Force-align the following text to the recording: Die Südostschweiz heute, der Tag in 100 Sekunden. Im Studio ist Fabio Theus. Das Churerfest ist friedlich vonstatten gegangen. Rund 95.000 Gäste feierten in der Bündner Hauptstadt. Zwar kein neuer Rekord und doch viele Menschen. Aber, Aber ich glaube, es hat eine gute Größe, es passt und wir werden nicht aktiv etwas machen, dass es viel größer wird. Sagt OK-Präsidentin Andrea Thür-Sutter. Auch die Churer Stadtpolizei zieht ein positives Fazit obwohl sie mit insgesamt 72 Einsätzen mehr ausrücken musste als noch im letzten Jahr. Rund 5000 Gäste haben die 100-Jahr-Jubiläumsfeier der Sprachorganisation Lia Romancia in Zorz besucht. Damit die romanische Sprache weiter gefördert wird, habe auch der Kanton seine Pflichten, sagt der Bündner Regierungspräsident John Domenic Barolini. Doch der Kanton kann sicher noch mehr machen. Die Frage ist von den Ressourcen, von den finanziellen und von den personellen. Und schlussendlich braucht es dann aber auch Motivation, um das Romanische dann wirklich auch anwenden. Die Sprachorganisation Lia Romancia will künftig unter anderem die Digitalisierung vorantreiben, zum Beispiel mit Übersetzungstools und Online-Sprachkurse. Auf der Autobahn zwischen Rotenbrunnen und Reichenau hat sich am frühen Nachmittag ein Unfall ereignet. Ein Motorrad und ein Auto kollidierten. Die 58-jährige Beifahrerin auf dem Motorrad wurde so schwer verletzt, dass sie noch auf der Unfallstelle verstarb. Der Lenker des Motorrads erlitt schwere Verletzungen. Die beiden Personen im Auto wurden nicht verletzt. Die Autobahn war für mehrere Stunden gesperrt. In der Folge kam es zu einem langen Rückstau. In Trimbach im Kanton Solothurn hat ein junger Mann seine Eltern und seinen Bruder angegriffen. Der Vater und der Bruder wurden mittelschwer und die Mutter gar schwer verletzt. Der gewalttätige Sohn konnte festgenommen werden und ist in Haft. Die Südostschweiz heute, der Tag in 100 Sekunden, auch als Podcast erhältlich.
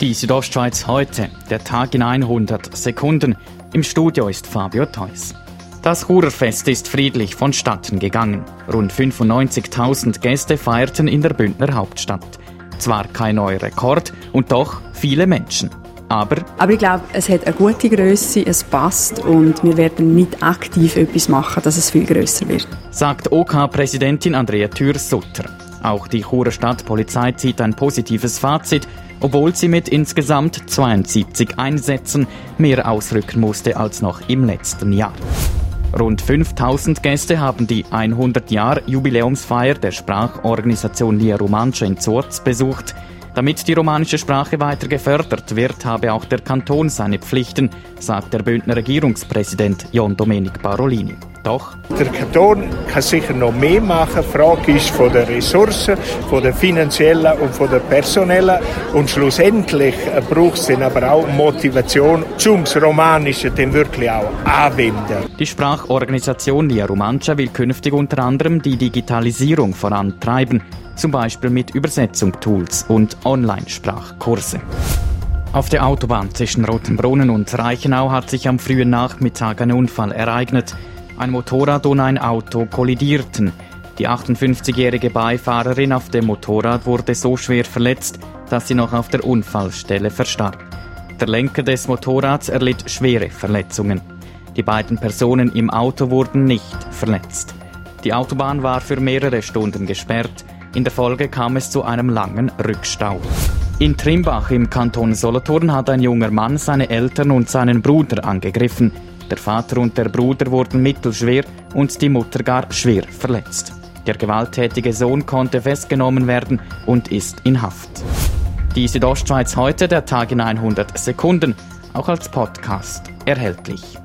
Die 0.00 0.14
Südostschweiz 0.14 0.86
heute, 0.86 1.28
der 1.50 1.64
Tag 1.64 1.92
in 1.92 2.02
100 2.02 2.76
Sekunden. 2.76 3.34
Im 3.72 3.82
Studio 3.82 4.28
ist 4.28 4.46
Fabio 4.46 4.86
Theus. 4.86 5.34
Das 5.82 6.06
Churerfest 6.06 6.68
ist 6.68 6.86
friedlich 6.86 7.34
vonstatten 7.34 7.98
gegangen. 7.98 8.44
Rund 8.72 8.92
95.000 8.92 10.20
Gäste 10.20 10.56
feierten 10.56 11.08
in 11.08 11.20
der 11.20 11.30
Bündner 11.30 11.74
Hauptstadt. 11.74 12.38
Zwar 12.78 13.08
kein 13.08 13.34
neuer 13.34 13.60
Rekord 13.60 14.12
und 14.32 14.52
doch 14.52 14.80
viele 14.92 15.26
Menschen. 15.26 15.70
Aber, 16.08 16.36
Aber 16.58 16.72
ich 16.72 16.78
glaube, 16.78 17.02
es 17.12 17.28
hat 17.28 17.44
eine 17.48 17.56
gute 17.56 17.90
Größe, 17.90 18.46
es 18.46 18.62
passt 18.62 19.18
und 19.18 19.64
wir 19.64 19.76
werden 19.76 20.14
nicht 20.14 20.44
aktiv 20.44 20.96
etwas 20.96 21.28
machen, 21.28 21.60
dass 21.64 21.76
es 21.76 21.90
viel 21.90 22.06
größer 22.06 22.46
wird. 22.46 22.68
Sagt 22.92 23.32
OK-Präsidentin 23.32 24.36
Andrea 24.36 24.68
Thür-Sutter. 24.68 25.67
Auch 25.82 26.08
die 26.08 26.22
Churer 26.22 26.50
Stadtpolizei 26.50 27.32
zieht 27.32 27.60
ein 27.60 27.74
positives 27.74 28.38
Fazit 28.38 28.88
obwohl 29.20 29.54
sie 29.54 29.68
mit 29.68 29.88
insgesamt 29.88 30.70
72 30.70 31.58
Einsätzen 31.58 32.26
mehr 32.56 32.90
ausrücken 32.90 33.40
musste 33.40 33.76
als 33.76 34.02
noch 34.02 34.28
im 34.28 34.44
letzten 34.44 34.92
Jahr. 34.92 35.12
Rund 35.98 36.20
5000 36.20 37.02
Gäste 37.02 37.40
haben 37.40 37.66
die 37.66 37.84
100-Jahr-Jubiläumsfeier 37.86 39.74
der 39.74 39.90
Sprachorganisation 39.90 41.18
Lia 41.18 41.36
Romancia 41.36 41.86
in 41.86 41.98
Zorz 41.98 42.40
besucht. 42.40 42.94
Damit 43.34 43.66
die 43.66 43.72
romanische 43.72 44.18
Sprache 44.18 44.60
weiter 44.60 44.88
gefördert 44.88 45.56
wird, 45.56 45.84
habe 45.84 46.12
auch 46.12 46.26
der 46.26 46.40
Kanton 46.40 46.90
seine 46.90 47.18
Pflichten, 47.18 47.70
sagt 47.98 48.34
der 48.34 48.42
Bündner 48.42 48.76
Regierungspräsident 48.76 49.86
John 49.92 50.16
Domenic 50.16 50.60
Barolini. 50.60 51.16
Doch 51.48 51.72
der 51.98 52.08
Kanton 52.08 52.68
kann 52.92 53.00
sicher 53.00 53.32
noch 53.32 53.54
mehr 53.54 53.80
machen. 53.80 54.22
Die 54.22 54.36
Frage 54.36 54.72
ist 54.72 54.90
von 54.90 55.10
den 55.10 55.24
Ressourcen, 55.24 55.96
von 56.28 56.42
den 56.42 56.52
finanziellen 56.52 57.38
und 57.38 57.54
von 57.54 57.70
den 57.70 57.80
personellen. 57.88 58.58
Und 58.92 59.08
schlussendlich 59.08 59.94
braucht 60.28 60.58
es 60.58 60.66
dann 60.66 60.82
aber 60.82 61.10
auch 61.10 61.26
Motivation, 61.26 62.22
um 62.50 62.64
das 62.64 62.76
Romanische 62.76 63.50
dann 63.50 63.72
wirklich 63.72 64.10
auch 64.10 64.30
anwenden. 64.44 65.24
Die 65.38 65.46
Sprachorganisation 65.46 66.68
Lia 66.68 66.84
Romancia 66.84 67.38
will 67.38 67.48
künftig 67.48 67.94
unter 67.94 68.22
anderem 68.22 68.60
die 68.60 68.76
Digitalisierung 68.76 69.72
vorantreiben, 69.72 70.60
zum 70.96 71.12
Beispiel 71.12 71.48
mit 71.48 71.74
Übersetzungstools 71.74 72.84
und 72.88 73.16
Online-Sprachkurse. 73.24 74.60
Auf 75.54 75.70
der 75.70 75.86
Autobahn 75.86 76.34
zwischen 76.34 76.66
Rotenbrunnen 76.66 77.30
und 77.30 77.58
Reichenau 77.58 78.10
hat 78.10 78.28
sich 78.28 78.48
am 78.48 78.58
frühen 78.58 78.90
Nachmittag 78.90 79.62
ein 79.62 79.72
Unfall 79.72 80.12
ereignet. 80.12 80.76
Ein 81.18 81.30
Motorrad 81.30 81.84
und 81.86 81.98
ein 81.98 82.16
Auto 82.16 82.66
kollidierten. 82.66 83.52
Die 83.98 84.08
58-jährige 84.08 85.10
Beifahrerin 85.10 85.92
auf 85.92 86.10
dem 86.10 86.26
Motorrad 86.26 86.86
wurde 86.86 87.16
so 87.16 87.36
schwer 87.36 87.64
verletzt, 87.64 88.20
dass 88.48 88.68
sie 88.68 88.76
noch 88.76 88.92
auf 88.92 89.08
der 89.08 89.24
Unfallstelle 89.24 90.10
verstarb. 90.10 90.64
Der 91.18 91.26
Lenker 91.26 91.64
des 91.64 91.88
Motorrads 91.88 92.48
erlitt 92.48 92.88
schwere 92.88 93.30
Verletzungen. 93.30 94.00
Die 94.56 94.62
beiden 94.62 94.96
Personen 94.96 95.50
im 95.56 95.70
Auto 95.70 96.08
wurden 96.10 96.44
nicht 96.44 96.76
verletzt. 96.92 97.52
Die 98.04 98.14
Autobahn 98.14 98.62
war 98.62 98.80
für 98.80 99.00
mehrere 99.00 99.42
Stunden 99.42 99.86
gesperrt. 99.86 100.44
In 100.76 100.84
der 100.84 100.92
Folge 100.92 101.28
kam 101.28 101.56
es 101.56 101.72
zu 101.72 101.82
einem 101.82 102.10
langen 102.10 102.52
Rückstau. 102.64 103.20
In 103.80 103.96
Trimbach 103.96 104.52
im 104.52 104.70
Kanton 104.70 105.14
Solothurn 105.14 105.72
hat 105.72 105.90
ein 105.90 106.00
junger 106.00 106.30
Mann 106.30 106.58
seine 106.58 106.90
Eltern 106.90 107.32
und 107.32 107.50
seinen 107.50 107.82
Bruder 107.82 108.24
angegriffen. 108.24 108.92
Der 109.30 109.38
Vater 109.38 109.78
und 109.78 109.96
der 109.98 110.08
Bruder 110.08 110.50
wurden 110.50 110.82
mittelschwer 110.82 111.44
und 111.74 112.00
die 112.00 112.08
Mutter 112.08 112.42
gar 112.42 112.72
schwer 112.72 113.04
verletzt. 113.04 113.72
Der 114.06 114.16
gewalttätige 114.16 114.92
Sohn 114.92 115.26
konnte 115.26 115.60
festgenommen 115.60 116.26
werden 116.26 116.60
und 116.86 117.12
ist 117.12 117.42
in 117.44 117.60
Haft. 117.60 117.90
Die 118.74 118.88
Südostschweiz 118.88 119.56
heute, 119.56 119.86
der 119.86 120.04
Tag 120.04 120.32
in 120.32 120.40
100 120.40 120.96
Sekunden, 120.96 121.54
auch 121.92 122.08
als 122.08 122.28
Podcast 122.28 123.10
erhältlich. 123.26 123.98